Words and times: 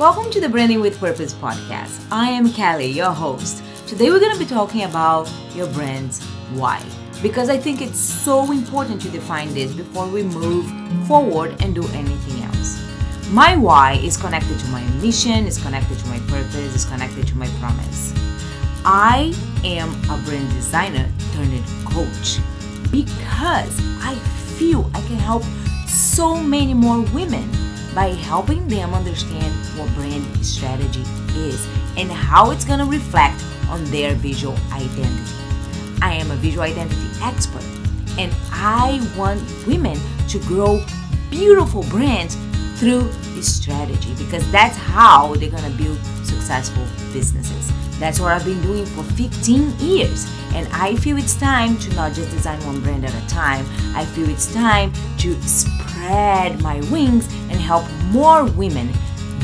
Welcome 0.00 0.30
to 0.30 0.40
the 0.40 0.48
Branding 0.48 0.80
with 0.80 0.98
Purpose 0.98 1.34
podcast. 1.34 2.00
I 2.10 2.30
am 2.30 2.50
Kelly, 2.54 2.86
your 2.86 3.10
host. 3.10 3.62
Today 3.86 4.10
we're 4.10 4.18
going 4.18 4.32
to 4.32 4.38
be 4.38 4.46
talking 4.46 4.84
about 4.84 5.30
your 5.54 5.66
brand's 5.74 6.24
why 6.54 6.82
because 7.20 7.50
I 7.50 7.58
think 7.58 7.82
it's 7.82 7.98
so 8.00 8.50
important 8.50 9.02
to 9.02 9.10
define 9.10 9.52
this 9.52 9.74
before 9.74 10.08
we 10.08 10.22
move 10.22 10.64
forward 11.06 11.54
and 11.62 11.74
do 11.74 11.86
anything 11.88 12.42
else. 12.44 12.82
My 13.28 13.58
why 13.58 14.00
is 14.02 14.16
connected 14.16 14.58
to 14.60 14.66
my 14.68 14.82
mission, 15.02 15.46
is 15.46 15.62
connected 15.62 15.98
to 15.98 16.06
my 16.06 16.18
purpose, 16.20 16.74
is 16.74 16.86
connected 16.86 17.26
to 17.28 17.36
my 17.36 17.48
promise. 17.60 18.14
I 18.86 19.34
am 19.64 19.90
a 20.04 20.16
brand 20.24 20.48
designer 20.52 21.06
turned 21.34 21.62
coach 21.84 22.38
because 22.90 23.78
I 24.00 24.14
feel 24.56 24.90
I 24.94 25.02
can 25.02 25.16
help 25.16 25.42
so 25.86 26.38
many 26.42 26.72
more 26.72 27.02
women 27.12 27.50
by 27.94 28.08
helping 28.08 28.66
them 28.68 28.94
understand 28.94 29.52
what 29.78 29.92
brand 29.94 30.24
strategy 30.44 31.02
is 31.34 31.66
and 31.96 32.10
how 32.10 32.50
it's 32.50 32.64
going 32.64 32.78
to 32.78 32.84
reflect 32.84 33.42
on 33.68 33.84
their 33.86 34.14
visual 34.14 34.56
identity. 34.72 35.32
I 36.02 36.14
am 36.14 36.30
a 36.30 36.36
visual 36.36 36.64
identity 36.64 37.08
expert 37.22 37.64
and 38.18 38.34
I 38.50 39.00
want 39.16 39.42
women 39.66 39.98
to 40.28 40.38
grow 40.40 40.84
beautiful 41.30 41.82
brands 41.84 42.36
through 42.78 43.02
this 43.34 43.54
strategy 43.54 44.14
because 44.18 44.50
that's 44.50 44.76
how 44.76 45.34
they're 45.36 45.50
going 45.50 45.70
to 45.70 45.82
build 45.82 45.98
successful 46.24 46.84
businesses. 47.12 47.79
That's 48.00 48.18
what 48.18 48.32
I've 48.32 48.46
been 48.46 48.62
doing 48.62 48.86
for 48.86 49.04
15 49.04 49.78
years. 49.78 50.26
And 50.54 50.66
I 50.72 50.96
feel 50.96 51.18
it's 51.18 51.36
time 51.36 51.78
to 51.78 51.94
not 51.94 52.14
just 52.14 52.30
design 52.30 52.58
one 52.64 52.80
brand 52.80 53.04
at 53.04 53.14
a 53.14 53.28
time. 53.28 53.66
I 53.94 54.06
feel 54.06 54.28
it's 54.30 54.52
time 54.54 54.90
to 55.18 55.40
spread 55.42 56.62
my 56.62 56.80
wings 56.90 57.26
and 57.50 57.60
help 57.60 57.84
more 58.06 58.46
women 58.46 58.90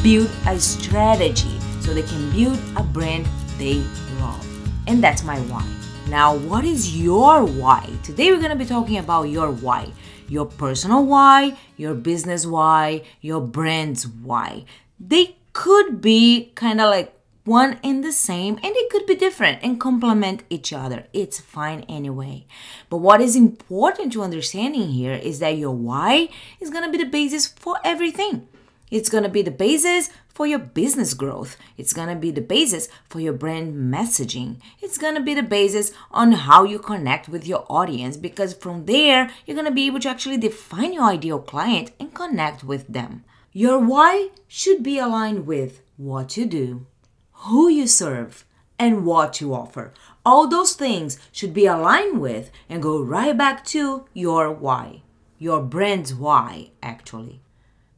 build 0.02 0.30
a 0.46 0.58
strategy 0.58 1.60
so 1.80 1.92
they 1.92 2.02
can 2.02 2.32
build 2.32 2.58
a 2.76 2.82
brand 2.82 3.26
they 3.58 3.84
love. 4.20 4.44
And 4.86 5.04
that's 5.04 5.22
my 5.22 5.38
why. 5.40 5.68
Now, 6.08 6.34
what 6.36 6.64
is 6.64 6.98
your 6.98 7.44
why? 7.44 7.86
Today 8.04 8.30
we're 8.30 8.38
going 8.38 8.50
to 8.50 8.56
be 8.56 8.64
talking 8.64 8.96
about 8.96 9.24
your 9.24 9.50
why. 9.50 9.92
Your 10.28 10.46
personal 10.46 11.04
why, 11.04 11.58
your 11.76 11.94
business 11.94 12.46
why, 12.46 13.02
your 13.20 13.40
brand's 13.42 14.06
why. 14.06 14.64
They 14.98 15.36
could 15.52 16.00
be 16.00 16.52
kind 16.54 16.80
of 16.80 16.90
like 16.90 17.15
one 17.46 17.78
and 17.82 18.02
the 18.02 18.12
same 18.12 18.56
and 18.56 18.74
it 18.76 18.90
could 18.90 19.06
be 19.06 19.14
different 19.14 19.60
and 19.62 19.80
complement 19.80 20.42
each 20.50 20.72
other. 20.72 21.06
It's 21.12 21.40
fine 21.40 21.82
anyway. 21.88 22.46
But 22.90 22.98
what 22.98 23.20
is 23.20 23.36
important 23.36 24.12
to 24.12 24.22
understanding 24.22 24.88
here 24.90 25.14
is 25.14 25.38
that 25.38 25.56
your 25.56 25.70
why 25.74 26.28
is 26.60 26.70
going 26.70 26.84
to 26.84 26.90
be 26.90 27.02
the 27.02 27.10
basis 27.10 27.46
for 27.46 27.78
everything. 27.84 28.48
It's 28.90 29.08
going 29.08 29.24
to 29.24 29.28
be 29.30 29.42
the 29.42 29.50
basis 29.50 30.10
for 30.28 30.46
your 30.46 30.58
business 30.58 31.14
growth. 31.14 31.56
It's 31.76 31.92
going 31.92 32.08
to 32.08 32.14
be 32.14 32.30
the 32.30 32.40
basis 32.40 32.88
for 33.08 33.20
your 33.20 33.32
brand 33.32 33.74
messaging. 33.92 34.58
It's 34.80 34.98
going 34.98 35.14
to 35.14 35.22
be 35.22 35.34
the 35.34 35.42
basis 35.42 35.92
on 36.10 36.32
how 36.32 36.64
you 36.64 36.78
connect 36.78 37.28
with 37.28 37.46
your 37.46 37.64
audience 37.68 38.16
because 38.16 38.54
from 38.54 38.84
there, 38.84 39.30
you're 39.44 39.56
going 39.56 39.66
to 39.66 39.72
be 39.72 39.86
able 39.86 40.00
to 40.00 40.08
actually 40.08 40.36
define 40.36 40.92
your 40.92 41.04
ideal 41.04 41.40
client 41.40 41.90
and 41.98 42.14
connect 42.14 42.62
with 42.62 42.86
them. 42.86 43.24
Your 43.52 43.78
why 43.78 44.28
should 44.46 44.82
be 44.82 44.98
aligned 44.98 45.46
with 45.46 45.80
what 45.96 46.36
you 46.36 46.44
do, 46.44 46.86
who 47.46 47.68
you 47.68 47.86
serve, 47.86 48.44
and 48.78 49.06
what 49.06 49.40
you 49.40 49.54
offer. 49.54 49.92
All 50.24 50.48
those 50.48 50.74
things 50.74 51.18
should 51.32 51.54
be 51.54 51.66
aligned 51.66 52.20
with 52.20 52.50
and 52.68 52.82
go 52.82 53.00
right 53.00 53.36
back 53.36 53.64
to 53.66 54.06
your 54.12 54.52
why, 54.52 55.02
your 55.38 55.62
brand's 55.62 56.14
why, 56.14 56.70
actually. 56.82 57.40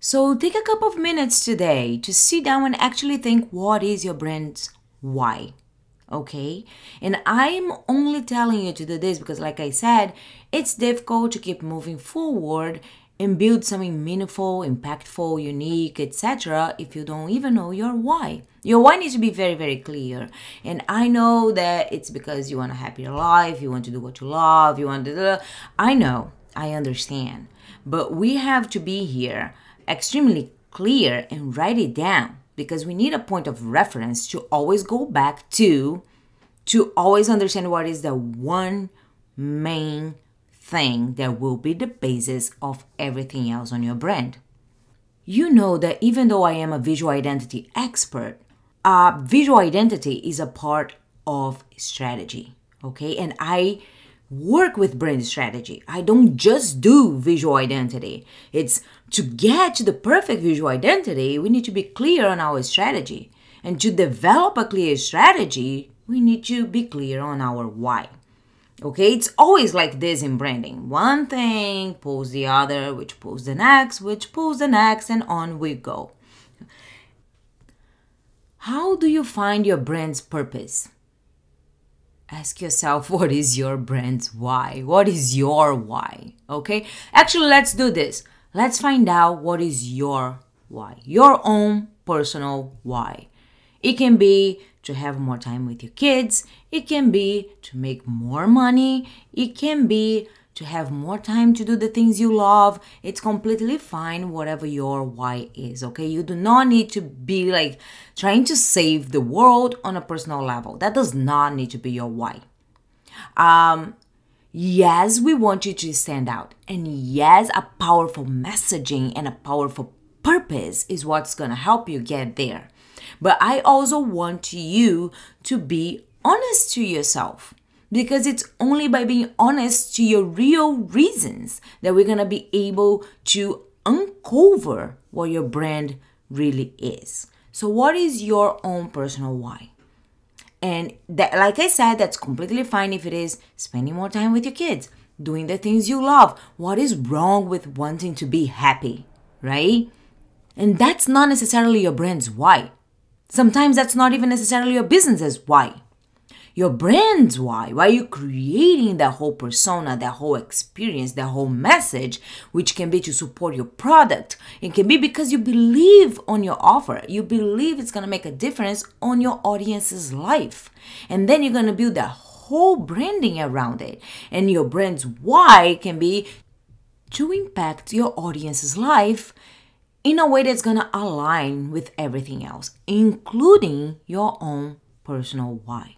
So 0.00 0.34
take 0.36 0.54
a 0.54 0.62
couple 0.62 0.88
of 0.88 0.96
minutes 0.96 1.44
today 1.44 1.98
to 1.98 2.14
sit 2.14 2.44
down 2.44 2.64
and 2.64 2.80
actually 2.80 3.16
think 3.16 3.48
what 3.50 3.82
is 3.82 4.04
your 4.04 4.14
brand's 4.14 4.70
why. 5.00 5.54
Okay? 6.10 6.64
And 7.02 7.20
I'm 7.26 7.72
only 7.88 8.22
telling 8.22 8.64
you 8.64 8.72
to 8.72 8.86
do 8.86 8.98
this 8.98 9.18
because, 9.18 9.40
like 9.40 9.60
I 9.60 9.70
said, 9.70 10.12
it's 10.52 10.74
difficult 10.74 11.32
to 11.32 11.38
keep 11.38 11.62
moving 11.62 11.98
forward 11.98 12.80
and 13.20 13.38
build 13.38 13.64
something 13.64 14.04
meaningful, 14.04 14.60
impactful, 14.60 15.42
unique, 15.42 15.98
etc. 15.98 16.74
if 16.78 16.94
you 16.94 17.04
don't 17.04 17.30
even 17.30 17.54
know 17.54 17.70
your 17.70 17.94
why. 17.94 18.42
Your 18.62 18.80
why 18.80 18.96
needs 18.96 19.14
to 19.14 19.20
be 19.20 19.30
very, 19.30 19.54
very 19.54 19.76
clear. 19.76 20.28
And 20.64 20.84
I 20.88 21.08
know 21.08 21.50
that 21.52 21.92
it's 21.92 22.10
because 22.10 22.50
you 22.50 22.58
want 22.58 22.72
a 22.72 22.76
happier 22.76 23.10
life, 23.10 23.60
you 23.60 23.70
want 23.70 23.84
to 23.86 23.90
do 23.90 24.00
what 24.00 24.20
you 24.20 24.28
love, 24.28 24.78
you 24.78 24.86
want 24.86 25.04
to. 25.06 25.40
I 25.78 25.94
know, 25.94 26.32
I 26.54 26.72
understand. 26.72 27.48
But 27.84 28.14
we 28.14 28.36
have 28.36 28.68
to 28.70 28.78
be 28.78 29.04
here 29.04 29.54
extremely 29.88 30.52
clear 30.70 31.26
and 31.30 31.56
write 31.56 31.78
it 31.78 31.94
down 31.94 32.38
because 32.54 32.84
we 32.84 32.94
need 32.94 33.14
a 33.14 33.18
point 33.18 33.46
of 33.46 33.66
reference 33.66 34.28
to 34.28 34.40
always 34.52 34.82
go 34.82 35.06
back 35.06 35.48
to, 35.50 36.02
to 36.66 36.92
always 36.96 37.28
understand 37.28 37.70
what 37.70 37.86
is 37.86 38.02
the 38.02 38.14
one 38.14 38.90
main 39.36 40.14
thing 40.68 41.14
that 41.14 41.40
will 41.40 41.56
be 41.56 41.72
the 41.72 41.86
basis 41.86 42.50
of 42.60 42.84
everything 42.98 43.50
else 43.50 43.72
on 43.72 43.82
your 43.82 43.94
brand. 43.94 44.36
You 45.24 45.50
know 45.50 45.78
that 45.78 45.98
even 46.00 46.28
though 46.28 46.42
I 46.42 46.52
am 46.52 46.72
a 46.72 46.78
visual 46.78 47.10
identity 47.10 47.70
expert, 47.74 48.38
uh, 48.84 49.18
visual 49.22 49.58
identity 49.58 50.16
is 50.16 50.38
a 50.38 50.46
part 50.46 50.94
of 51.26 51.64
strategy, 51.76 52.54
okay? 52.84 53.16
And 53.16 53.34
I 53.38 53.80
work 54.30 54.76
with 54.76 54.98
brand 54.98 55.24
strategy. 55.24 55.82
I 55.88 56.02
don't 56.02 56.36
just 56.36 56.80
do 56.80 57.18
visual 57.18 57.56
identity. 57.56 58.26
It's 58.52 58.82
to 59.10 59.22
get 59.22 59.74
to 59.76 59.82
the 59.82 59.92
perfect 59.92 60.42
visual 60.42 60.68
identity, 60.68 61.38
we 61.38 61.48
need 61.48 61.64
to 61.64 61.70
be 61.70 61.82
clear 61.82 62.26
on 62.26 62.40
our 62.40 62.62
strategy. 62.62 63.30
And 63.64 63.80
to 63.80 63.90
develop 63.90 64.56
a 64.58 64.66
clear 64.66 64.96
strategy, 64.96 65.92
we 66.06 66.20
need 66.20 66.44
to 66.44 66.66
be 66.66 66.84
clear 66.84 67.20
on 67.20 67.40
our 67.40 67.66
why. 67.66 68.08
Okay, 68.80 69.12
it's 69.12 69.34
always 69.36 69.74
like 69.74 69.98
this 69.98 70.22
in 70.22 70.36
branding. 70.36 70.88
One 70.88 71.26
thing 71.26 71.94
pulls 71.94 72.30
the 72.30 72.46
other, 72.46 72.94
which 72.94 73.18
pulls 73.18 73.44
the 73.44 73.56
next, 73.56 74.00
which 74.00 74.32
pulls 74.32 74.60
the 74.60 74.68
next, 74.68 75.10
and 75.10 75.24
on 75.24 75.58
we 75.58 75.74
go. 75.74 76.12
How 78.58 78.94
do 78.94 79.08
you 79.08 79.24
find 79.24 79.66
your 79.66 79.78
brand's 79.78 80.20
purpose? 80.20 80.90
Ask 82.30 82.60
yourself 82.60 83.10
what 83.10 83.32
is 83.32 83.58
your 83.58 83.76
brand's 83.76 84.32
why? 84.32 84.82
What 84.84 85.08
is 85.08 85.36
your 85.36 85.74
why? 85.74 86.34
Okay, 86.48 86.86
actually, 87.12 87.48
let's 87.48 87.72
do 87.72 87.90
this. 87.90 88.22
Let's 88.54 88.80
find 88.80 89.08
out 89.08 89.42
what 89.42 89.60
is 89.60 89.92
your 89.92 90.38
why, 90.68 91.00
your 91.04 91.40
own 91.44 91.88
personal 92.04 92.78
why. 92.84 93.28
It 93.82 93.94
can 93.94 94.16
be 94.16 94.60
to 94.88 94.94
have 94.94 95.20
more 95.20 95.36
time 95.36 95.66
with 95.66 95.82
your 95.82 95.92
kids. 95.92 96.44
It 96.72 96.88
can 96.88 97.10
be 97.10 97.52
to 97.62 97.76
make 97.76 98.06
more 98.06 98.46
money. 98.46 99.06
It 99.34 99.48
can 99.54 99.86
be 99.86 100.28
to 100.54 100.64
have 100.64 100.90
more 100.90 101.18
time 101.18 101.52
to 101.54 101.64
do 101.64 101.76
the 101.76 101.88
things 101.88 102.18
you 102.18 102.34
love. 102.34 102.80
It's 103.02 103.20
completely 103.20 103.76
fine, 103.76 104.30
whatever 104.30 104.64
your 104.66 105.04
why 105.04 105.50
is, 105.54 105.84
okay? 105.84 106.06
You 106.06 106.22
do 106.22 106.34
not 106.34 106.68
need 106.68 106.90
to 106.92 107.02
be 107.02 107.52
like 107.52 107.78
trying 108.16 108.44
to 108.46 108.56
save 108.56 109.12
the 109.12 109.20
world 109.20 109.76
on 109.84 109.94
a 109.94 110.00
personal 110.00 110.42
level. 110.42 110.78
That 110.78 110.94
does 110.94 111.12
not 111.12 111.54
need 111.54 111.70
to 111.72 111.78
be 111.78 111.90
your 111.90 112.08
why. 112.08 112.40
Um, 113.36 113.94
yes, 114.50 115.20
we 115.20 115.34
want 115.34 115.66
you 115.66 115.74
to 115.74 115.92
stand 115.92 116.30
out. 116.30 116.54
And 116.66 116.88
yes, 116.88 117.50
a 117.54 117.66
powerful 117.78 118.24
messaging 118.24 119.12
and 119.14 119.28
a 119.28 119.38
powerful 119.50 119.92
purpose 120.22 120.86
is 120.88 121.04
what's 121.04 121.34
gonna 121.34 121.54
help 121.54 121.90
you 121.90 122.00
get 122.00 122.36
there. 122.36 122.68
But 123.20 123.38
I 123.40 123.60
also 123.60 123.98
want 123.98 124.52
you 124.52 125.12
to 125.44 125.58
be 125.58 126.04
honest 126.24 126.72
to 126.74 126.82
yourself 126.82 127.54
because 127.90 128.26
it's 128.26 128.44
only 128.60 128.88
by 128.88 129.04
being 129.04 129.30
honest 129.38 129.94
to 129.96 130.04
your 130.04 130.22
real 130.22 130.76
reasons 130.76 131.60
that 131.82 131.94
we're 131.94 132.04
going 132.04 132.18
to 132.18 132.24
be 132.24 132.48
able 132.52 133.04
to 133.24 133.62
uncover 133.86 134.96
what 135.10 135.30
your 135.30 135.42
brand 135.42 135.96
really 136.30 136.74
is. 136.78 137.26
So, 137.52 137.68
what 137.68 137.96
is 137.96 138.22
your 138.22 138.64
own 138.64 138.88
personal 138.90 139.34
why? 139.34 139.70
And 140.60 140.92
that, 141.08 141.34
like 141.34 141.58
I 141.58 141.68
said, 141.68 141.96
that's 141.96 142.16
completely 142.16 142.64
fine 142.64 142.92
if 142.92 143.06
it 143.06 143.12
is 143.12 143.38
spending 143.56 143.94
more 143.94 144.08
time 144.08 144.32
with 144.32 144.44
your 144.44 144.54
kids, 144.54 144.90
doing 145.20 145.46
the 145.46 145.56
things 145.56 145.88
you 145.88 146.04
love. 146.04 146.38
What 146.56 146.78
is 146.78 146.96
wrong 146.96 147.48
with 147.48 147.78
wanting 147.78 148.14
to 148.16 148.26
be 148.26 148.46
happy, 148.46 149.06
right? 149.40 149.88
And 150.56 150.78
that's 150.78 151.06
not 151.06 151.28
necessarily 151.28 151.82
your 151.82 151.92
brand's 151.92 152.30
why. 152.30 152.72
Sometimes 153.30 153.76
that's 153.76 153.94
not 153.94 154.12
even 154.12 154.30
necessarily 154.30 154.74
your 154.74 154.82
business's 154.82 155.46
why. 155.46 155.82
Your 156.54 156.70
brand's 156.70 157.38
why. 157.38 157.72
Why 157.72 157.86
are 157.86 157.90
you 157.90 158.06
creating 158.06 158.96
that 158.96 159.12
whole 159.12 159.32
persona, 159.32 159.96
that 159.96 160.14
whole 160.14 160.34
experience, 160.34 161.12
that 161.12 161.28
whole 161.28 161.48
message, 161.48 162.20
which 162.50 162.74
can 162.74 162.90
be 162.90 163.00
to 163.00 163.12
support 163.12 163.54
your 163.54 163.64
product. 163.64 164.36
It 164.60 164.74
can 164.74 164.88
be 164.88 164.96
because 164.96 165.30
you 165.30 165.38
believe 165.38 166.18
on 166.26 166.42
your 166.42 166.56
offer. 166.58 167.02
You 167.06 167.22
believe 167.22 167.78
it's 167.78 167.92
gonna 167.92 168.08
make 168.08 168.26
a 168.26 168.32
difference 168.32 168.82
on 169.00 169.20
your 169.20 169.40
audience's 169.44 170.12
life. 170.12 170.68
And 171.08 171.28
then 171.28 171.44
you're 171.44 171.52
gonna 171.52 171.72
build 171.72 171.94
that 171.94 172.08
whole 172.08 172.76
branding 172.76 173.40
around 173.40 173.80
it. 173.80 174.02
And 174.30 174.50
your 174.50 174.64
brand's 174.64 175.06
why 175.06 175.78
can 175.80 175.98
be 175.98 176.26
to 177.10 177.30
impact 177.30 177.92
your 177.92 178.14
audience's 178.16 178.76
life 178.76 179.32
in 180.04 180.18
a 180.18 180.26
way 180.26 180.42
that's 180.42 180.62
gonna 180.62 180.90
align 180.92 181.70
with 181.70 181.90
everything 181.98 182.44
else, 182.44 182.72
including 182.86 183.96
your 184.06 184.38
own 184.40 184.76
personal 185.04 185.60
why, 185.64 185.96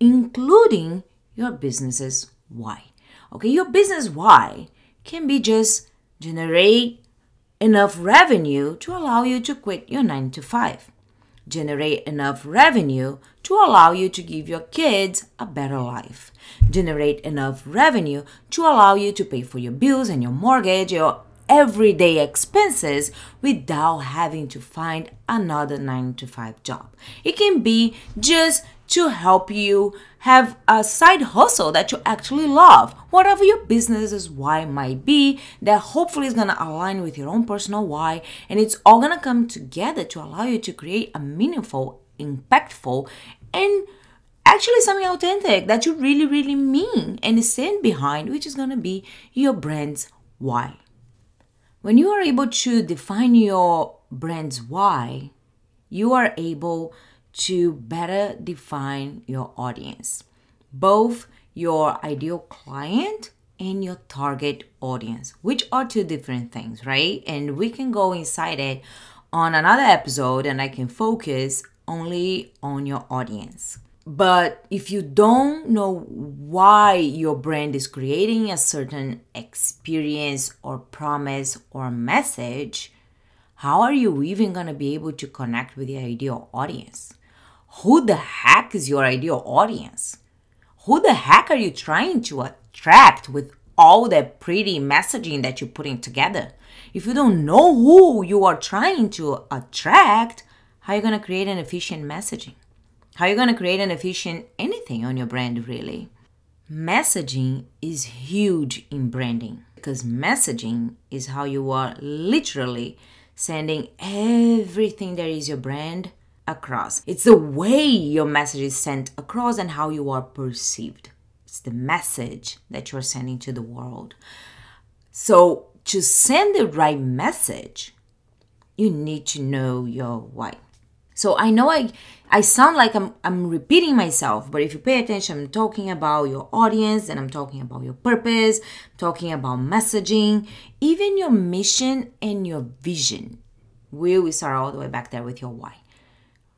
including 0.00 1.02
your 1.34 1.52
business's 1.52 2.30
why. 2.48 2.84
Okay, 3.32 3.48
your 3.48 3.70
business 3.70 4.08
why 4.08 4.68
can 5.04 5.26
be 5.26 5.40
just 5.40 5.90
generate 6.20 7.04
enough 7.60 7.96
revenue 7.98 8.76
to 8.76 8.92
allow 8.92 9.22
you 9.22 9.40
to 9.40 9.54
quit 9.54 9.88
your 9.88 10.02
9 10.02 10.30
to 10.30 10.42
5 10.42 10.90
generate 11.46 12.02
enough 12.04 12.44
revenue 12.46 13.18
to 13.42 13.54
allow 13.54 13.92
you 13.92 14.08
to 14.08 14.22
give 14.22 14.48
your 14.48 14.60
kids 14.60 15.26
a 15.38 15.46
better 15.46 15.78
life 15.78 16.32
generate 16.70 17.20
enough 17.20 17.62
revenue 17.66 18.24
to 18.50 18.62
allow 18.62 18.94
you 18.94 19.12
to 19.12 19.24
pay 19.24 19.42
for 19.42 19.58
your 19.58 19.72
bills 19.72 20.08
and 20.08 20.22
your 20.22 20.32
mortgage 20.32 20.92
your 20.92 21.22
everyday 21.48 22.22
expenses 22.22 23.10
without 23.42 23.98
having 23.98 24.48
to 24.48 24.60
find 24.60 25.10
another 25.28 25.78
9 25.78 26.14
to 26.14 26.26
5 26.26 26.62
job 26.62 26.88
it 27.22 27.36
can 27.36 27.60
be 27.60 27.94
just 28.18 28.64
to 28.88 29.08
help 29.08 29.50
you 29.50 29.94
have 30.18 30.56
a 30.68 30.84
side 30.84 31.22
hustle 31.22 31.72
that 31.72 31.92
you 31.92 32.00
actually 32.06 32.46
love. 32.46 32.92
Whatever 33.10 33.44
your 33.44 33.64
business's 33.64 34.30
why 34.30 34.64
might 34.64 35.04
be, 35.04 35.40
that 35.60 35.78
hopefully 35.78 36.26
is 36.26 36.34
gonna 36.34 36.56
align 36.58 37.02
with 37.02 37.18
your 37.18 37.28
own 37.28 37.44
personal 37.44 37.86
why, 37.86 38.22
and 38.48 38.60
it's 38.60 38.78
all 38.84 39.00
gonna 39.00 39.20
come 39.20 39.46
together 39.48 40.04
to 40.04 40.22
allow 40.22 40.44
you 40.44 40.58
to 40.58 40.72
create 40.72 41.10
a 41.14 41.18
meaningful, 41.18 42.00
impactful, 42.18 43.08
and 43.52 43.86
actually 44.46 44.80
something 44.80 45.06
authentic 45.06 45.66
that 45.66 45.84
you 45.86 45.94
really, 45.94 46.26
really 46.26 46.54
mean 46.54 47.18
and 47.22 47.44
stand 47.44 47.82
behind, 47.82 48.30
which 48.30 48.46
is 48.46 48.54
gonna 48.54 48.76
be 48.76 49.04
your 49.32 49.52
brand's 49.52 50.08
why. 50.38 50.76
When 51.84 51.98
you 51.98 52.08
are 52.12 52.22
able 52.22 52.46
to 52.46 52.82
define 52.82 53.34
your 53.34 53.96
brand's 54.10 54.62
why, 54.62 55.32
you 55.90 56.14
are 56.14 56.32
able 56.38 56.94
to 57.44 57.74
better 57.74 58.34
define 58.42 59.22
your 59.26 59.52
audience, 59.58 60.24
both 60.72 61.26
your 61.52 62.02
ideal 62.02 62.38
client 62.38 63.32
and 63.60 63.84
your 63.84 63.98
target 64.08 64.64
audience, 64.80 65.34
which 65.42 65.68
are 65.70 65.84
two 65.84 66.04
different 66.04 66.52
things, 66.52 66.86
right? 66.86 67.22
And 67.26 67.54
we 67.58 67.68
can 67.68 67.90
go 67.90 68.14
inside 68.14 68.60
it 68.60 68.80
on 69.30 69.54
another 69.54 69.82
episode 69.82 70.46
and 70.46 70.62
I 70.62 70.68
can 70.68 70.88
focus 70.88 71.64
only 71.86 72.54
on 72.62 72.86
your 72.86 73.04
audience. 73.10 73.76
But 74.06 74.64
if 74.70 74.90
you 74.90 75.00
don't 75.00 75.70
know 75.70 76.00
why 76.00 76.94
your 76.96 77.36
brand 77.36 77.74
is 77.74 77.86
creating 77.86 78.50
a 78.50 78.58
certain 78.58 79.22
experience 79.34 80.52
or 80.62 80.78
promise 80.78 81.58
or 81.70 81.90
message, 81.90 82.92
how 83.56 83.80
are 83.80 83.94
you 83.94 84.22
even 84.22 84.52
going 84.52 84.66
to 84.66 84.74
be 84.74 84.94
able 84.94 85.12
to 85.12 85.26
connect 85.26 85.76
with 85.76 85.86
the 85.86 85.96
ideal 85.98 86.50
audience? 86.52 87.14
who 87.78 88.04
the 88.04 88.16
heck 88.16 88.74
is 88.74 88.88
your 88.88 89.04
ideal 89.04 89.42
audience? 89.44 90.18
Who 90.84 91.00
the 91.00 91.14
heck 91.14 91.50
are 91.50 91.56
you 91.56 91.70
trying 91.70 92.22
to 92.22 92.42
attract 92.42 93.28
with 93.28 93.52
all 93.76 94.08
that 94.08 94.38
pretty 94.38 94.78
messaging 94.78 95.42
that 95.42 95.60
you're 95.60 95.68
putting 95.68 96.00
together? 96.00 96.52
If 96.92 97.06
you 97.06 97.14
don't 97.14 97.44
know 97.44 97.74
who 97.74 98.24
you 98.24 98.44
are 98.44 98.56
trying 98.56 99.10
to 99.10 99.44
attract, 99.50 100.44
how 100.80 100.92
are 100.92 100.96
you 100.96 101.02
going 101.02 101.18
to 101.18 101.24
create 101.24 101.48
an 101.48 101.58
efficient 101.58 102.04
messaging? 102.04 102.54
How 103.16 103.26
are 103.26 103.28
you 103.28 103.36
going 103.36 103.46
to 103.46 103.54
create 103.54 103.78
an 103.78 103.92
efficient 103.92 104.46
anything 104.58 105.04
on 105.04 105.16
your 105.16 105.28
brand, 105.28 105.68
really? 105.68 106.08
Messaging 106.68 107.66
is 107.80 108.02
huge 108.04 108.86
in 108.90 109.08
branding 109.08 109.62
because 109.76 110.02
messaging 110.02 110.96
is 111.12 111.28
how 111.28 111.44
you 111.44 111.70
are 111.70 111.94
literally 112.00 112.98
sending 113.36 113.86
everything 114.00 115.14
that 115.14 115.28
is 115.28 115.48
your 115.48 115.58
brand 115.58 116.10
across. 116.48 117.02
It's 117.06 117.22
the 117.22 117.36
way 117.36 117.84
your 117.84 118.24
message 118.24 118.62
is 118.62 118.74
sent 118.76 119.12
across 119.16 119.58
and 119.58 119.70
how 119.70 119.90
you 119.90 120.10
are 120.10 120.22
perceived. 120.22 121.10
It's 121.44 121.60
the 121.60 121.70
message 121.70 122.58
that 122.68 122.90
you're 122.90 123.00
sending 123.00 123.38
to 123.40 123.52
the 123.52 123.62
world. 123.62 124.16
So, 125.12 125.66
to 125.84 126.02
send 126.02 126.56
the 126.56 126.66
right 126.66 126.98
message, 126.98 127.94
you 128.76 128.90
need 128.90 129.24
to 129.26 129.40
know 129.40 129.84
your 129.84 130.18
why. 130.18 130.54
So 131.14 131.38
I 131.38 131.50
know 131.50 131.70
I 131.70 131.90
I 132.36 132.40
sound 132.40 132.76
like 132.76 132.94
I'm 132.94 133.14
I'm 133.22 133.46
repeating 133.46 133.94
myself, 133.94 134.50
but 134.50 134.60
if 134.60 134.72
you 134.74 134.80
pay 134.80 134.98
attention, 134.98 135.38
I'm 135.38 135.48
talking 135.48 135.88
about 135.88 136.24
your 136.24 136.48
audience 136.52 137.08
and 137.08 137.18
I'm 137.20 137.30
talking 137.30 137.60
about 137.60 137.84
your 137.84 137.94
purpose, 137.94 138.58
I'm 138.58 138.98
talking 138.98 139.32
about 139.32 139.58
messaging, 139.60 140.48
even 140.80 141.16
your 141.16 141.30
mission 141.30 142.12
and 142.20 142.46
your 142.46 142.66
vision. 142.80 143.38
We 143.92 144.18
will 144.18 144.32
start 144.32 144.56
all 144.56 144.72
the 144.72 144.78
way 144.78 144.88
back 144.88 145.12
there 145.12 145.22
with 145.22 145.40
your 145.40 145.52
why 145.52 145.76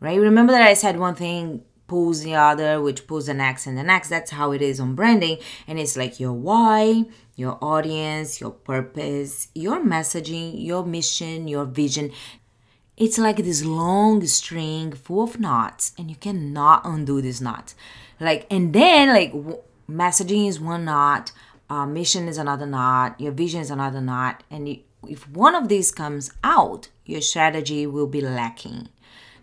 right? 0.01 0.21
Remember 0.21 0.53
that 0.53 0.63
I 0.63 0.75
said 0.75 0.99
one 0.99 1.15
thing 1.15 1.63
pulls 1.87 2.23
the 2.23 2.35
other, 2.35 2.81
which 2.81 3.07
pulls 3.07 3.27
the 3.27 3.35
next 3.35 3.67
and 3.67 3.79
the 3.79 3.83
next. 3.83 4.09
That's 4.09 4.33
how 4.33 4.53
it 4.53 4.61
is 4.61 4.81
on 4.81 4.95
branding. 4.95 5.39
And 5.67 5.79
it's 5.79 5.97
like 5.97 6.19
your 6.19 6.33
why, 6.33 7.05
your 7.37 7.59
audience, 7.63 8.41
your 8.41 8.51
purpose, 8.51 9.49
your 9.55 9.81
messaging, 9.83 10.65
your 10.65 10.85
mission, 10.85 11.49
your 11.49 11.65
vision. 11.65 12.11
It's 12.97 13.19
like 13.19 13.37
this 13.37 13.65
long 13.65 14.25
string 14.27 14.93
full 14.93 15.25
of 15.25 15.39
knots, 15.39 15.93
and 15.99 16.11
you 16.11 16.17
cannot 16.17 16.83
undo 16.85 17.21
this 17.21 17.41
knot. 17.41 17.75
Like, 18.19 18.47
and 18.51 18.73
then, 18.73 19.09
like, 19.09 19.33
w- 19.33 19.61
messaging 19.91 20.49
is 20.49 20.59
one 20.59 20.87
knot, 20.87 21.33
uh, 21.69 21.85
mission 21.87 22.27
is 22.29 22.39
another 22.39 22.67
knot, 22.67 23.21
your 23.21 23.33
vision 23.33 23.61
is 23.61 23.71
another 23.71 24.01
knot. 24.01 24.43
And 24.51 24.79
if 25.07 25.29
one 25.29 25.55
of 25.55 25.69
these 25.69 25.93
comes 25.93 26.33
out, 26.43 26.89
your 27.05 27.21
strategy 27.21 27.87
will 27.87 28.07
be 28.07 28.21
lacking 28.23 28.89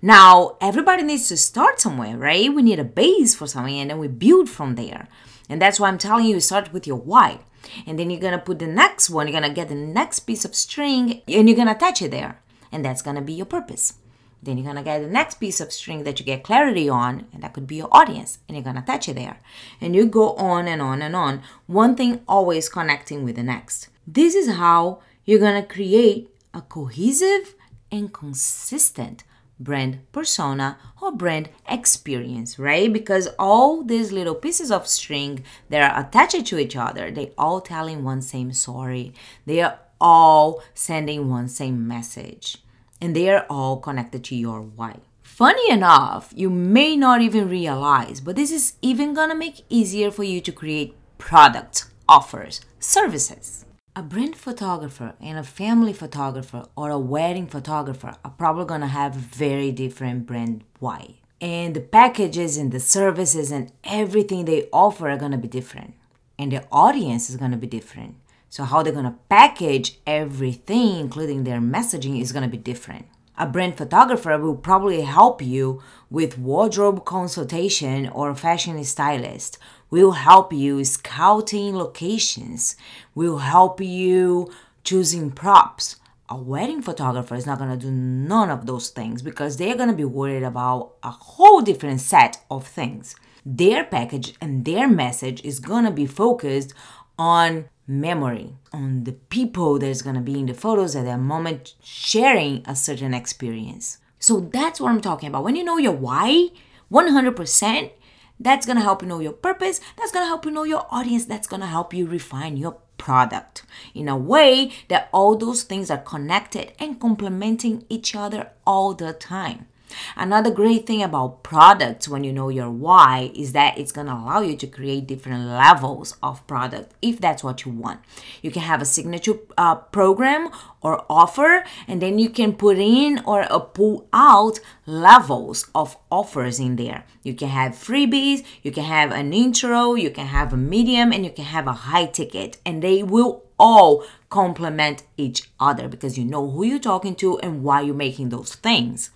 now, 0.05 0.57
everybody 0.59 1.01
needs 1.01 1.29
to 1.29 1.37
start 1.37 1.79
somewhere, 1.79 2.17
right? 2.17 2.53
We 2.53 2.61
need 2.61 2.77
a 2.77 2.83
base 2.83 3.35
for 3.35 3.47
something 3.47 3.79
and 3.79 3.89
then 3.89 3.99
we 3.99 4.09
build 4.09 4.49
from 4.49 4.75
there. 4.75 5.07
And 5.47 5.61
that's 5.61 5.79
why 5.79 5.87
I'm 5.87 5.97
telling 5.97 6.25
you, 6.25 6.41
start 6.41 6.73
with 6.73 6.85
your 6.85 6.97
why. 6.97 7.39
And 7.87 7.97
then 7.97 8.09
you're 8.09 8.19
gonna 8.19 8.37
put 8.37 8.59
the 8.59 8.67
next 8.67 9.09
one, 9.09 9.29
you're 9.29 9.39
gonna 9.39 9.53
get 9.53 9.69
the 9.69 9.75
next 9.75 10.19
piece 10.21 10.43
of 10.43 10.55
string 10.55 11.21
and 11.25 11.47
you're 11.47 11.55
gonna 11.55 11.71
attach 11.71 12.01
it 12.01 12.11
there. 12.11 12.42
And 12.73 12.83
that's 12.83 13.01
gonna 13.01 13.21
be 13.21 13.33
your 13.33 13.45
purpose. 13.45 13.93
Then 14.41 14.57
you're 14.57 14.67
gonna 14.67 14.83
get 14.83 14.99
the 14.99 15.07
next 15.07 15.39
piece 15.39 15.61
of 15.61 15.71
string 15.71 16.03
that 16.03 16.19
you 16.19 16.25
get 16.25 16.43
clarity 16.43 16.89
on, 16.89 17.27
and 17.31 17.41
that 17.41 17.53
could 17.53 17.67
be 17.67 17.77
your 17.77 17.87
audience, 17.91 18.39
and 18.47 18.57
you're 18.57 18.63
gonna 18.63 18.81
attach 18.81 19.07
it 19.07 19.13
there. 19.13 19.39
And 19.79 19.95
you 19.95 20.05
go 20.05 20.33
on 20.33 20.67
and 20.67 20.81
on 20.81 21.01
and 21.01 21.15
on, 21.15 21.43
one 21.65 21.95
thing 21.95 22.19
always 22.27 22.67
connecting 22.67 23.23
with 23.23 23.37
the 23.37 23.43
next. 23.43 23.87
This 24.05 24.35
is 24.35 24.55
how 24.55 24.99
you're 25.23 25.39
gonna 25.39 25.63
create 25.63 26.29
a 26.53 26.61
cohesive 26.61 27.55
and 27.89 28.11
consistent 28.11 29.23
brand 29.59 29.99
persona 30.11 30.77
or 31.01 31.11
brand 31.11 31.49
experience, 31.69 32.59
right? 32.59 32.91
Because 32.91 33.29
all 33.39 33.83
these 33.83 34.11
little 34.11 34.35
pieces 34.35 34.71
of 34.71 34.87
string 34.87 35.43
that 35.69 35.89
are 35.89 36.01
attached 36.01 36.45
to 36.47 36.57
each 36.57 36.75
other, 36.75 37.11
they 37.11 37.31
all 37.37 37.61
telling 37.61 38.03
one 38.03 38.21
same 38.21 38.51
story. 38.51 39.13
They 39.45 39.61
are 39.61 39.79
all 40.03 40.61
sending 40.75 41.29
one 41.29 41.47
same 41.47 41.87
message. 41.87 42.57
And 43.01 43.15
they 43.15 43.29
are 43.29 43.45
all 43.49 43.77
connected 43.77 44.23
to 44.25 44.35
your 44.35 44.61
why. 44.61 44.97
Funny 45.23 45.71
enough, 45.71 46.31
you 46.35 46.49
may 46.49 46.95
not 46.95 47.21
even 47.21 47.49
realize, 47.49 48.21
but 48.21 48.35
this 48.35 48.51
is 48.51 48.73
even 48.83 49.15
gonna 49.15 49.33
make 49.33 49.65
easier 49.69 50.11
for 50.11 50.23
you 50.23 50.39
to 50.41 50.51
create 50.51 50.95
products, 51.17 51.89
offers, 52.07 52.61
services. 52.79 53.65
A 53.95 54.03
brand 54.03 54.35
photographer 54.35 55.15
and 55.21 55.37
a 55.37 55.43
family 55.43 55.93
photographer 55.93 56.65
or 56.75 56.89
a 56.89 56.99
wedding 56.99 57.47
photographer 57.47 58.15
are 58.23 58.31
probably 58.31 58.65
gonna 58.65 58.87
have 58.87 59.15
very 59.15 59.71
different 59.71 60.25
brand 60.25 60.63
why. 60.79 61.15
And 61.39 61.75
the 61.75 61.81
packages 61.81 62.57
and 62.57 62.71
the 62.71 62.79
services 62.79 63.51
and 63.51 63.71
everything 63.83 64.45
they 64.45 64.67
offer 64.71 65.09
are 65.09 65.17
gonna 65.17 65.37
be 65.37 65.47
different. 65.47 65.93
And 66.37 66.51
the 66.51 66.63
audience 66.71 67.29
is 67.29 67.37
gonna 67.37 67.57
be 67.57 67.67
different. 67.67 68.15
So, 68.53 68.65
how 68.65 68.83
they're 68.83 68.93
gonna 68.93 69.17
package 69.29 69.97
everything, 70.05 70.99
including 70.99 71.43
their 71.43 71.59
messaging, 71.59 72.21
is 72.21 72.31
gonna 72.31 72.47
be 72.47 72.55
different. 72.55 73.07
A 73.35 73.47
brand 73.47 73.79
photographer 73.79 74.37
will 74.37 74.55
probably 74.55 75.01
help 75.01 75.41
you 75.41 75.81
with 76.11 76.37
wardrobe 76.37 77.03
consultation 77.03 78.07
or 78.09 78.35
fashion 78.35 78.83
stylist 78.83 79.57
will 79.89 80.11
help 80.11 80.53
you 80.53 80.85
scouting 80.85 81.75
locations, 81.75 82.75
will 83.15 83.39
help 83.39 83.81
you 83.81 84.51
choosing 84.83 85.31
props. 85.31 85.95
A 86.29 86.37
wedding 86.37 86.83
photographer 86.83 87.33
is 87.33 87.47
not 87.47 87.57
going 87.57 87.71
to 87.71 87.85
do 87.87 87.91
none 87.91 88.51
of 88.51 88.67
those 88.67 88.91
things 88.91 89.23
because 89.23 89.57
they're 89.57 89.75
going 89.75 89.89
to 89.89 89.95
be 89.95 90.05
worried 90.05 90.43
about 90.43 90.93
a 91.01 91.09
whole 91.09 91.61
different 91.61 92.01
set 92.01 92.37
of 92.51 92.67
things. 92.67 93.15
Their 93.43 93.83
package 93.83 94.35
and 94.39 94.63
their 94.63 94.87
message 94.87 95.43
is 95.43 95.59
going 95.59 95.85
to 95.85 95.91
be 95.91 96.05
focused 96.05 96.75
on 97.17 97.65
memory, 97.87 98.55
on 98.71 99.03
the 99.03 99.11
people 99.13 99.79
that's 99.79 100.01
going 100.01 100.15
to 100.15 100.21
be 100.21 100.39
in 100.39 100.45
the 100.45 100.53
photos 100.53 100.95
at 100.95 101.05
that 101.05 101.19
moment 101.19 101.75
sharing 101.83 102.63
a 102.65 102.75
certain 102.75 103.13
experience. 103.13 103.97
So 104.19 104.39
that's 104.39 104.79
what 104.79 104.89
I'm 104.89 105.01
talking 105.01 105.27
about. 105.27 105.43
When 105.43 105.55
you 105.55 105.63
know 105.63 105.77
your 105.77 105.91
why 105.93 106.49
100%, 106.91 107.91
that's 108.39 108.65
gonna 108.65 108.81
help 108.81 109.01
you 109.01 109.07
know 109.07 109.19
your 109.19 109.33
purpose. 109.33 109.79
That's 109.97 110.11
gonna 110.11 110.25
help 110.25 110.45
you 110.45 110.51
know 110.51 110.63
your 110.63 110.85
audience. 110.89 111.25
That's 111.25 111.47
gonna 111.47 111.67
help 111.67 111.93
you 111.93 112.07
refine 112.07 112.57
your 112.57 112.77
product 112.97 113.63
in 113.93 114.07
a 114.07 114.17
way 114.17 114.71
that 114.87 115.09
all 115.11 115.35
those 115.35 115.63
things 115.63 115.91
are 115.91 115.97
connected 115.97 116.73
and 116.79 116.99
complementing 116.99 117.85
each 117.89 118.15
other 118.15 118.51
all 118.65 118.93
the 118.93 119.13
time. 119.13 119.67
Another 120.15 120.51
great 120.51 120.85
thing 120.85 121.03
about 121.03 121.43
products 121.43 122.07
when 122.07 122.23
you 122.23 122.31
know 122.31 122.49
your 122.49 122.69
why 122.69 123.31
is 123.35 123.53
that 123.53 123.77
it's 123.77 123.91
going 123.91 124.07
to 124.07 124.13
allow 124.13 124.41
you 124.41 124.55
to 124.57 124.67
create 124.67 125.07
different 125.07 125.45
levels 125.45 126.15
of 126.21 126.45
product 126.47 126.93
if 127.01 127.19
that's 127.19 127.43
what 127.43 127.65
you 127.65 127.71
want. 127.71 127.99
You 128.41 128.51
can 128.51 128.63
have 128.63 128.81
a 128.81 128.85
signature 128.85 129.39
uh, 129.57 129.75
program 129.75 130.49
or 130.81 131.05
offer, 131.09 131.63
and 131.87 132.01
then 132.01 132.19
you 132.19 132.29
can 132.29 132.53
put 132.53 132.77
in 132.77 133.21
or 133.25 133.51
uh, 133.51 133.59
pull 133.59 134.07
out 134.11 134.59
levels 134.85 135.67
of 135.73 135.97
offers 136.11 136.59
in 136.59 136.75
there. 136.75 137.05
You 137.23 137.33
can 137.33 137.49
have 137.49 137.71
freebies, 137.71 138.43
you 138.61 138.71
can 138.71 138.83
have 138.83 139.11
an 139.11 139.33
intro, 139.33 139.95
you 139.95 140.09
can 140.09 140.27
have 140.27 140.51
a 140.51 140.57
medium, 140.57 141.13
and 141.13 141.23
you 141.23 141.31
can 141.31 141.45
have 141.45 141.67
a 141.67 141.73
high 141.73 142.05
ticket, 142.07 142.57
and 142.65 142.83
they 142.83 143.01
will 143.01 143.43
all 143.57 144.03
complement 144.29 145.03
each 145.15 145.49
other 145.59 145.87
because 145.87 146.17
you 146.17 146.25
know 146.25 146.49
who 146.49 146.63
you're 146.63 146.79
talking 146.79 147.15
to 147.15 147.39
and 147.39 147.63
why 147.63 147.81
you're 147.81 147.95
making 147.95 148.29
those 148.29 148.55
things. 148.55 149.09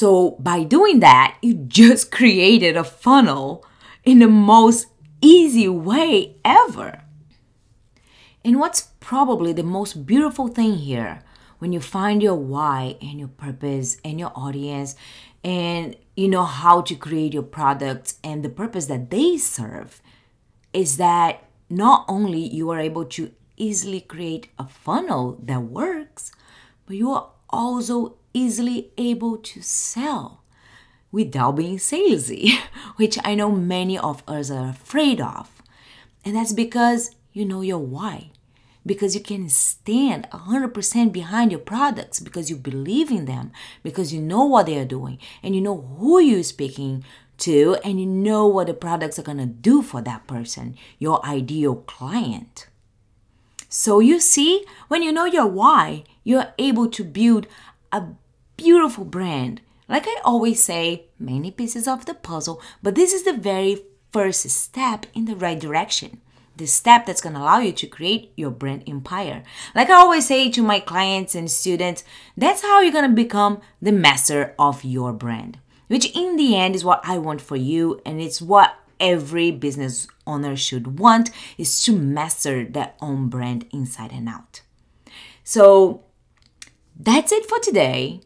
So 0.00 0.30
by 0.40 0.64
doing 0.64 1.00
that, 1.00 1.36
you 1.42 1.52
just 1.52 2.10
created 2.18 2.74
a 2.74 2.84
funnel 2.84 3.66
in 4.02 4.18
the 4.18 4.28
most 4.28 4.86
easy 5.20 5.68
way 5.68 6.36
ever. 6.42 7.02
And 8.42 8.58
what's 8.58 8.88
probably 9.00 9.52
the 9.52 9.62
most 9.62 10.06
beautiful 10.06 10.48
thing 10.48 10.76
here 10.76 11.20
when 11.58 11.74
you 11.74 11.80
find 11.80 12.22
your 12.22 12.36
why 12.36 12.96
and 13.02 13.18
your 13.18 13.28
purpose 13.28 13.98
and 14.02 14.18
your 14.18 14.32
audience 14.34 14.96
and 15.44 15.94
you 16.16 16.28
know 16.28 16.44
how 16.44 16.80
to 16.80 16.94
create 16.94 17.34
your 17.34 17.42
products 17.42 18.18
and 18.24 18.42
the 18.42 18.48
purpose 18.48 18.86
that 18.86 19.10
they 19.10 19.36
serve 19.36 20.00
is 20.72 20.96
that 20.96 21.44
not 21.68 22.06
only 22.08 22.40
you 22.40 22.70
are 22.70 22.80
able 22.80 23.04
to 23.04 23.32
easily 23.58 24.00
create 24.00 24.48
a 24.58 24.66
funnel 24.66 25.38
that 25.42 25.60
works, 25.60 26.32
but 26.86 26.96
you 26.96 27.10
are 27.10 27.28
also 27.50 28.16
easily 28.32 28.92
able 28.96 29.36
to 29.38 29.62
sell 29.62 30.42
without 31.12 31.56
being 31.56 31.78
salesy, 31.78 32.58
which 32.96 33.18
I 33.24 33.34
know 33.34 33.50
many 33.50 33.98
of 33.98 34.22
us 34.28 34.50
are 34.50 34.70
afraid 34.70 35.20
of. 35.20 35.62
And 36.24 36.36
that's 36.36 36.52
because 36.52 37.10
you 37.32 37.44
know 37.44 37.62
your 37.62 37.78
why. 37.78 38.30
Because 38.86 39.14
you 39.14 39.20
can 39.20 39.48
stand 39.48 40.26
100% 40.32 41.12
behind 41.12 41.50
your 41.50 41.60
products 41.60 42.18
because 42.18 42.48
you 42.48 42.56
believe 42.56 43.10
in 43.10 43.26
them, 43.26 43.52
because 43.82 44.12
you 44.12 44.20
know 44.20 44.44
what 44.44 44.66
they 44.66 44.78
are 44.78 44.86
doing, 44.86 45.18
and 45.42 45.54
you 45.54 45.60
know 45.60 45.76
who 45.98 46.18
you're 46.18 46.42
speaking 46.42 47.04
to, 47.38 47.76
and 47.84 48.00
you 48.00 48.06
know 48.06 48.46
what 48.46 48.68
the 48.68 48.74
products 48.74 49.18
are 49.18 49.22
going 49.22 49.38
to 49.38 49.46
do 49.46 49.82
for 49.82 50.00
that 50.02 50.26
person, 50.26 50.76
your 50.98 51.24
ideal 51.26 51.76
client. 51.76 52.68
So 53.68 54.00
you 54.00 54.18
see, 54.18 54.64
when 54.88 55.02
you 55.02 55.12
know 55.12 55.26
your 55.26 55.46
why, 55.46 56.04
you're 56.24 56.52
able 56.58 56.88
to 56.88 57.04
build 57.04 57.46
a 57.92 58.04
beautiful 58.56 59.04
brand. 59.04 59.60
Like 59.88 60.04
I 60.06 60.20
always 60.24 60.62
say, 60.62 61.06
many 61.18 61.50
pieces 61.50 61.88
of 61.88 62.06
the 62.06 62.14
puzzle, 62.14 62.62
but 62.82 62.94
this 62.94 63.12
is 63.12 63.24
the 63.24 63.32
very 63.32 63.82
first 64.12 64.48
step 64.48 65.06
in 65.14 65.24
the 65.24 65.36
right 65.36 65.58
direction. 65.58 66.20
The 66.56 66.66
step 66.66 67.06
that's 67.06 67.20
going 67.20 67.34
to 67.34 67.40
allow 67.40 67.58
you 67.58 67.72
to 67.72 67.86
create 67.86 68.32
your 68.36 68.50
brand 68.50 68.84
empire. 68.86 69.42
Like 69.74 69.88
I 69.88 69.94
always 69.94 70.26
say 70.26 70.50
to 70.50 70.62
my 70.62 70.78
clients 70.78 71.34
and 71.34 71.50
students, 71.50 72.04
that's 72.36 72.62
how 72.62 72.80
you're 72.80 72.92
going 72.92 73.08
to 73.08 73.16
become 73.16 73.60
the 73.80 73.92
master 73.92 74.54
of 74.58 74.84
your 74.84 75.12
brand, 75.12 75.58
which 75.88 76.14
in 76.14 76.36
the 76.36 76.56
end 76.56 76.74
is 76.74 76.84
what 76.84 77.00
I 77.04 77.18
want 77.18 77.40
for 77.40 77.56
you 77.56 78.00
and 78.04 78.20
it's 78.20 78.42
what 78.42 78.76
every 79.00 79.50
business 79.50 80.06
owner 80.26 80.54
should 80.54 80.98
want 80.98 81.30
is 81.56 81.82
to 81.84 81.96
master 81.96 82.64
their 82.64 82.92
own 83.00 83.28
brand 83.28 83.66
inside 83.72 84.12
and 84.12 84.28
out. 84.28 84.60
So 85.42 86.04
that's 87.02 87.32
it 87.32 87.46
for 87.46 87.58
today. 87.58 88.20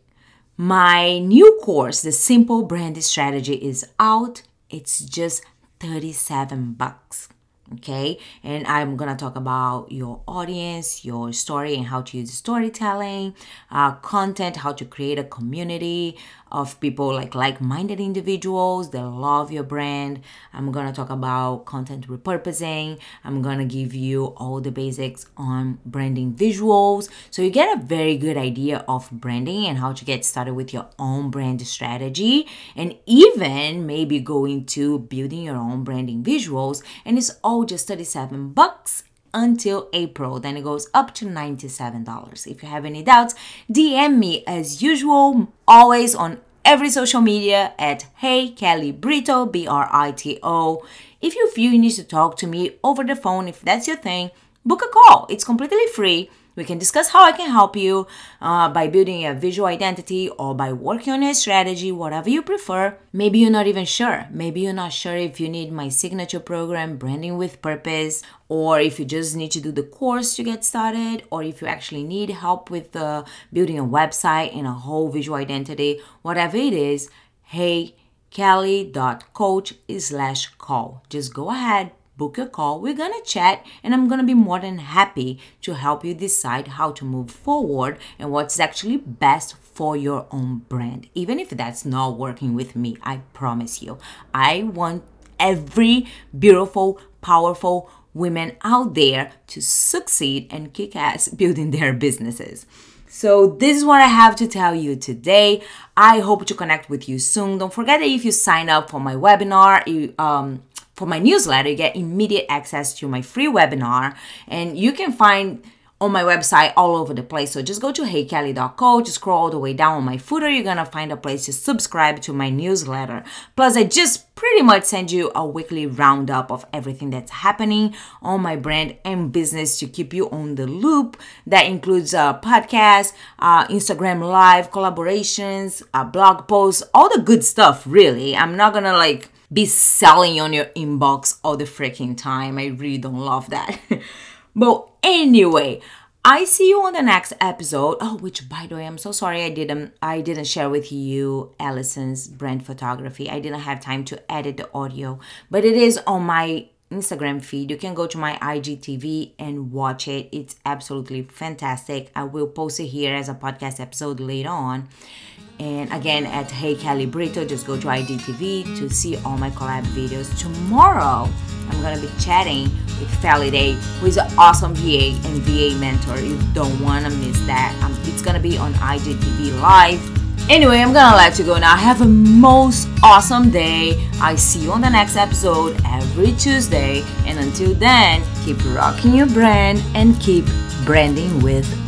My 0.57 1.19
new 1.19 1.59
course, 1.63 2.03
The 2.03 2.13
Simple 2.13 2.65
Brand 2.65 3.03
Strategy, 3.05 3.55
is 3.55 3.87
out. 4.01 4.43
It's 4.69 5.01
just 5.01 5.45
37 5.81 6.73
bucks 6.73 7.29
okay 7.73 8.19
and 8.43 8.67
i'm 8.67 8.97
gonna 8.97 9.17
talk 9.17 9.37
about 9.37 9.91
your 9.91 10.21
audience 10.29 11.05
your 11.05 11.33
story 11.33 11.75
and 11.75 11.87
how 11.87 12.03
to 12.03 12.19
use 12.19 12.31
storytelling 12.33 13.35
uh, 13.71 13.93
content 13.97 14.57
how 14.57 14.73
to 14.73 14.85
create 14.85 15.19
a 15.19 15.25
community 15.25 16.17
of 16.55 16.79
people 16.81 17.13
like 17.13 17.35
like-minded 17.35 18.01
individuals 18.01 18.91
that 18.91 19.05
love 19.05 19.51
your 19.51 19.65
brand. 19.65 20.21
I'm 20.53 20.71
gonna 20.71 20.93
talk 20.93 21.11
about 21.11 21.65
content 21.65 22.07
repurposing. 22.09 22.99
I'm 23.25 23.43
gonna 23.43 23.65
give 23.65 23.93
you 23.93 24.27
all 24.37 24.61
the 24.61 24.71
basics 24.71 25.27
on 25.37 25.81
branding 25.85 26.33
visuals. 26.35 27.11
So 27.31 27.43
you 27.43 27.51
get 27.51 27.77
a 27.77 27.83
very 27.83 28.17
good 28.17 28.37
idea 28.37 28.85
of 28.87 29.11
branding 29.11 29.67
and 29.67 29.79
how 29.79 29.93
to 29.93 30.05
get 30.05 30.25
started 30.25 30.55
with 30.55 30.73
your 30.73 30.87
own 30.99 31.31
brand 31.31 31.61
strategy 31.67 32.47
and 32.77 32.97
even 33.05 33.85
maybe 33.85 34.21
go 34.21 34.45
into 34.45 35.01
building 35.01 35.43
your 35.43 35.57
own 35.57 35.83
branding 35.83 36.23
visuals. 36.23 36.83
And 37.05 37.19
it's 37.19 37.33
all 37.43 37.65
just 37.65 37.89
37 37.89 38.53
bucks 38.53 39.03
until 39.35 39.91
April. 39.93 40.41
Then 40.41 40.57
it 40.57 40.65
goes 40.65 40.89
up 40.95 41.13
to 41.17 41.27
$97. 41.27 42.47
If 42.47 42.63
you 42.63 42.69
have 42.69 42.87
any 42.87 43.03
doubts, 43.03 43.35
DM 43.71 44.17
me 44.17 44.45
as 44.47 44.81
usual, 44.83 45.53
always 45.69 46.15
on 46.15 46.41
every 46.65 46.89
social 46.89 47.21
media 47.21 47.75
at 47.79 48.07
Hey 48.17 48.49
Kelly 48.49 48.93
Brito, 48.93 49.45
B 49.45 49.67
R 49.67 49.89
I 49.93 50.13
T 50.13 50.39
O. 50.43 50.87
If 51.21 51.35
you 51.35 51.51
feel 51.51 51.73
you 51.73 51.79
need 51.79 51.91
to 51.93 52.05
talk 52.05 52.37
to 52.39 52.47
me 52.47 52.77
over 52.83 53.05
the 53.05 53.17
phone, 53.17 53.49
if 53.49 53.61
that's 53.61 53.87
your 53.87 53.97
thing, 53.97 54.31
book 54.65 54.83
a 54.83 54.89
call. 54.89 55.27
It's 55.29 55.45
completely 55.45 55.87
free. 55.95 56.31
We 56.57 56.65
can 56.65 56.79
discuss 56.79 57.09
how 57.09 57.25
I 57.25 57.33
can 57.33 57.51
help 57.51 57.75
you 57.77 58.07
uh, 58.41 58.69
by 58.69 58.87
building 58.87 59.27
a 59.27 59.35
visual 59.35 59.67
identity 59.67 60.29
or 60.29 60.55
by 60.55 60.73
working 60.73 61.13
on 61.13 61.23
a 61.25 61.35
strategy, 61.35 61.91
whatever 61.91 62.31
you 62.31 62.43
prefer. 62.43 62.97
Maybe 63.13 63.41
you're 63.41 63.51
not 63.51 63.67
even 63.67 63.85
sure. 63.85 64.29
Maybe 64.31 64.61
you're 64.61 64.73
not 64.73 64.93
sure 64.93 65.17
if 65.17 65.41
you 65.41 65.49
need 65.49 65.73
my 65.73 65.89
signature 65.89 66.39
program, 66.39 66.97
Branding 66.97 67.37
with 67.37 67.61
Purpose, 67.61 68.23
or 68.55 68.79
if 68.79 69.01
you 69.01 69.05
just 69.05 69.35
need 69.35 69.51
to 69.51 69.61
do 69.61 69.73
the 69.73 69.83
course 69.83 70.37
to 70.37 70.45
get 70.45 70.65
started, 70.65 71.25
or 71.33 71.43
if 71.43 71.61
you 71.61 71.67
actually 71.67 72.05
need 72.05 72.31
help 72.31 72.71
with 72.71 72.95
uh, 72.95 73.25
building 73.53 73.81
a 73.81 73.85
website 73.99 74.57
and 74.57 74.65
a 74.65 74.79
whole 74.85 75.09
visual 75.09 75.37
identity, 75.37 76.01
whatever 76.23 76.57
it 76.57 76.73
is, 76.73 77.11
hey, 77.43 77.97
kelly.coach 78.31 79.75
slash 79.99 80.43
call. 80.67 81.03
Just 81.09 81.35
go 81.35 81.51
ahead, 81.51 81.91
book 82.17 82.39
a 82.39 82.47
call. 82.47 82.81
We're 82.81 83.01
going 83.03 83.17
to 83.21 83.29
chat, 83.29 83.67
and 83.83 83.93
I'm 83.93 84.07
going 84.07 84.21
to 84.21 84.33
be 84.33 84.35
more 84.35 84.61
than 84.61 84.79
happy 84.79 85.41
to 85.63 85.75
help 85.75 86.05
you 86.05 86.15
decide 86.15 86.69
how 86.79 86.93
to 86.93 87.05
move 87.05 87.33
forward 87.33 87.99
and 88.21 88.31
what's 88.31 88.61
actually 88.61 88.99
best 88.99 89.57
for 89.57 89.97
your 89.97 90.29
own 90.31 90.59
brand. 90.69 91.09
Even 91.17 91.41
if 91.41 91.51
that's 91.51 91.85
not 91.85 92.17
working 92.17 92.55
with 92.55 92.77
me, 92.77 92.97
I 93.03 93.23
promise 93.33 93.83
you. 93.83 93.99
I 94.33 94.63
want 94.63 95.03
every 95.41 96.07
beautiful, 96.39 97.01
powerful 97.21 97.91
women 98.15 98.53
out 98.63 98.95
there 98.95 99.33
to 99.49 99.61
succeed 99.61 100.47
and 100.51 100.73
kick 100.73 100.97
ass 100.97 101.29
building 101.29 101.71
their 101.71 101.93
businesses. 101.93 102.65
So, 103.09 103.47
this 103.47 103.77
is 103.77 103.85
what 103.85 104.01
I 104.01 104.07
have 104.07 104.35
to 104.37 104.49
tell 104.49 104.75
you 104.75 104.97
today. 104.97 105.63
I 105.97 106.19
hope 106.19 106.47
to 106.47 106.55
connect 106.55 106.91
with 106.91 107.09
you 107.09 107.21
soon. 107.21 107.59
Don't 107.59 107.73
forget 107.73 108.01
that 108.01 108.07
if 108.07 108.25
you 108.25 108.33
sign 108.33 108.69
up 108.69 108.91
for 108.91 108.99
my 108.99 109.15
webinar, 109.15 109.87
you, 109.87 110.15
um, 110.19 110.63
for 110.95 111.07
my 111.07 111.21
newsletter, 111.21 111.69
you 111.69 111.77
get 111.77 111.95
immediate 111.95 112.47
access 112.49 112.93
to 112.95 113.07
my 113.07 113.23
free 113.23 113.47
webinar, 113.47 114.17
and 114.49 114.77
you 114.77 114.93
can 114.93 115.13
find 115.13 115.63
on 116.01 116.13
my 116.13 116.23
website 116.23 116.73
all 116.77 116.97
over 116.97 117.15
the 117.15 117.23
place. 117.23 117.53
So 117.53 117.63
just 117.63 117.81
go 117.81 117.93
to 117.93 118.03
heykelly.co, 118.03 119.01
just 119.03 119.17
scroll 119.17 119.45
all 119.45 119.51
the 119.51 119.59
way 119.59 119.73
down 119.73 119.99
on 119.99 120.05
my 120.05 120.19
footer. 120.19 120.51
You're 120.51 120.65
gonna 120.65 120.85
find 120.85 121.13
a 121.13 121.17
place 121.17 121.47
to 121.47 121.53
subscribe 121.53 122.21
to 122.23 122.33
my 122.33 122.51
newsletter. 122.51 123.25
Plus, 123.57 123.77
I 123.77 123.85
just 123.85 124.35
pretty 124.35 124.63
much 124.63 124.85
send 124.85 125.13
you 125.13 125.31
a 125.35 125.47
weekly 125.47 125.87
roundup 125.87 126.51
of 126.51 126.67
everything 126.73 127.11
that's 127.11 127.31
happening 127.31 127.95
on 128.21 128.43
my 128.43 128.57
brand 128.57 128.97
and 129.05 129.33
business 129.33 129.79
to 129.79 129.87
keep 129.87 130.13
you 130.13 130.29
on 130.31 130.57
the 130.57 130.67
loop. 130.67 131.17
That 131.47 131.67
includes 131.67 132.13
uh, 132.13 132.41
podcasts, 132.41 133.13
uh, 133.39 133.67
Instagram 133.69 134.29
live 134.29 134.71
collaborations, 134.73 135.83
uh, 135.95 136.05
blog 136.05 136.49
posts, 136.49 136.83
all 136.93 137.09
the 137.15 137.23
good 137.23 137.45
stuff. 137.45 137.85
Really, 137.87 138.37
I'm 138.37 138.57
not 138.57 138.75
gonna 138.75 138.95
like 138.95 139.31
be 139.53 139.65
selling 139.65 140.41
on 140.41 140.53
your 140.53 140.67
inbox 140.77 141.39
all 141.45 141.57
the 141.57 141.65
freaking 141.65 142.17
time. 142.17 142.59
I 142.59 142.67
really 142.67 142.99
don't 142.99 143.21
love 143.21 143.51
that. 143.51 143.79
but 144.55 144.89
anyway, 145.03 145.81
I 146.25 146.45
see 146.45 146.71
you 146.71 146.83
on 146.83 146.95
the 146.95 147.03
next 147.03 147.35
episode. 147.39 147.99
Oh, 148.01 148.17
which 148.17 148.49
by 148.49 148.67
the 148.67 148.77
way, 148.77 148.87
I'm 148.87 148.97
so 148.97 149.13
sorry 149.13 149.43
I 149.43 149.51
didn't 149.51 149.93
I 150.01 150.23
didn't 150.23 150.47
share 150.47 150.71
with 150.71 150.91
you 150.91 151.55
Allison's 151.61 152.29
brand 152.29 152.65
photography. 152.65 153.29
I 153.29 153.41
didn't 153.41 153.61
have 153.61 153.81
time 153.81 154.07
to 154.07 154.33
edit 154.33 154.57
the 154.57 154.71
audio, 154.73 155.19
but 155.51 155.67
it 155.67 155.77
is 155.77 155.99
on 156.07 156.23
my 156.23 156.69
Instagram 156.91 157.43
feed. 157.43 157.71
You 157.71 157.77
can 157.77 157.93
go 157.93 158.07
to 158.07 158.17
my 158.17 158.37
IGTV 158.37 159.33
and 159.39 159.73
watch 159.73 160.09
it. 160.09 160.29
It's 160.33 160.57
absolutely 160.65 161.23
fantastic. 161.23 162.11
I 162.15 162.25
will 162.25 162.47
post 162.47 162.81
it 162.81 162.87
here 162.87 163.15
as 163.15 163.29
a 163.29 163.35
podcast 163.35 163.79
episode 163.81 164.21
later 164.21 164.49
on. 164.49 164.89
And 165.61 165.93
again, 165.93 166.27
at 166.27 166.51
Hey 166.51 166.75
Kelly 166.75 167.07
Brito, 167.07 167.45
just 167.45 167.67
go 167.67 167.79
to 167.79 167.87
IGTV 167.87 168.79
to 168.79 168.89
see 168.89 169.17
all 169.19 169.37
my 169.37 169.51
collab 169.51 169.85
videos. 169.93 170.37
Tomorrow, 170.39 171.29
I'm 171.69 171.83
gonna 171.83 172.01
be 172.01 172.11
chatting 172.19 172.71
Feliday, 173.21 173.73
who 174.01 174.07
is 174.07 174.17
an 174.17 174.31
awesome 174.39 174.75
VA 174.75 175.17
and 175.29 175.43
VA 175.43 175.77
mentor. 175.79 176.19
You 176.19 176.39
don't 176.53 176.81
wanna 176.81 177.11
miss 177.11 177.39
that. 177.47 177.77
Um, 177.83 177.97
it's 178.05 178.23
gonna 178.23 178.41
be 178.41 178.57
on 178.59 178.73
IGTV 178.75 179.61
Live. 179.61 180.51
Anyway, 180.51 180.79
I'm 180.79 180.93
gonna 180.93 181.17
let 181.17 181.39
you 181.39 181.45
go 181.45 181.59
now. 181.59 181.75
Have 181.75 182.03
a 182.03 182.07
most 182.07 182.89
awesome 183.03 183.51
day. 183.51 184.09
I 184.21 184.35
see 184.37 184.61
you 184.61 184.73
on 184.73 184.83
the 184.83 184.91
next 184.91 185.17
episode 185.17 185.81
every 185.87 186.33
Tuesday. 186.33 187.03
And 187.27 187.39
until 187.39 187.75
then, 187.75 188.23
keep 188.45 188.59
rocking 188.75 189.15
your 189.15 189.27
brand 189.27 189.83
and 189.95 190.21
keep 190.21 190.45
branding 190.85 191.43
with 191.43 191.84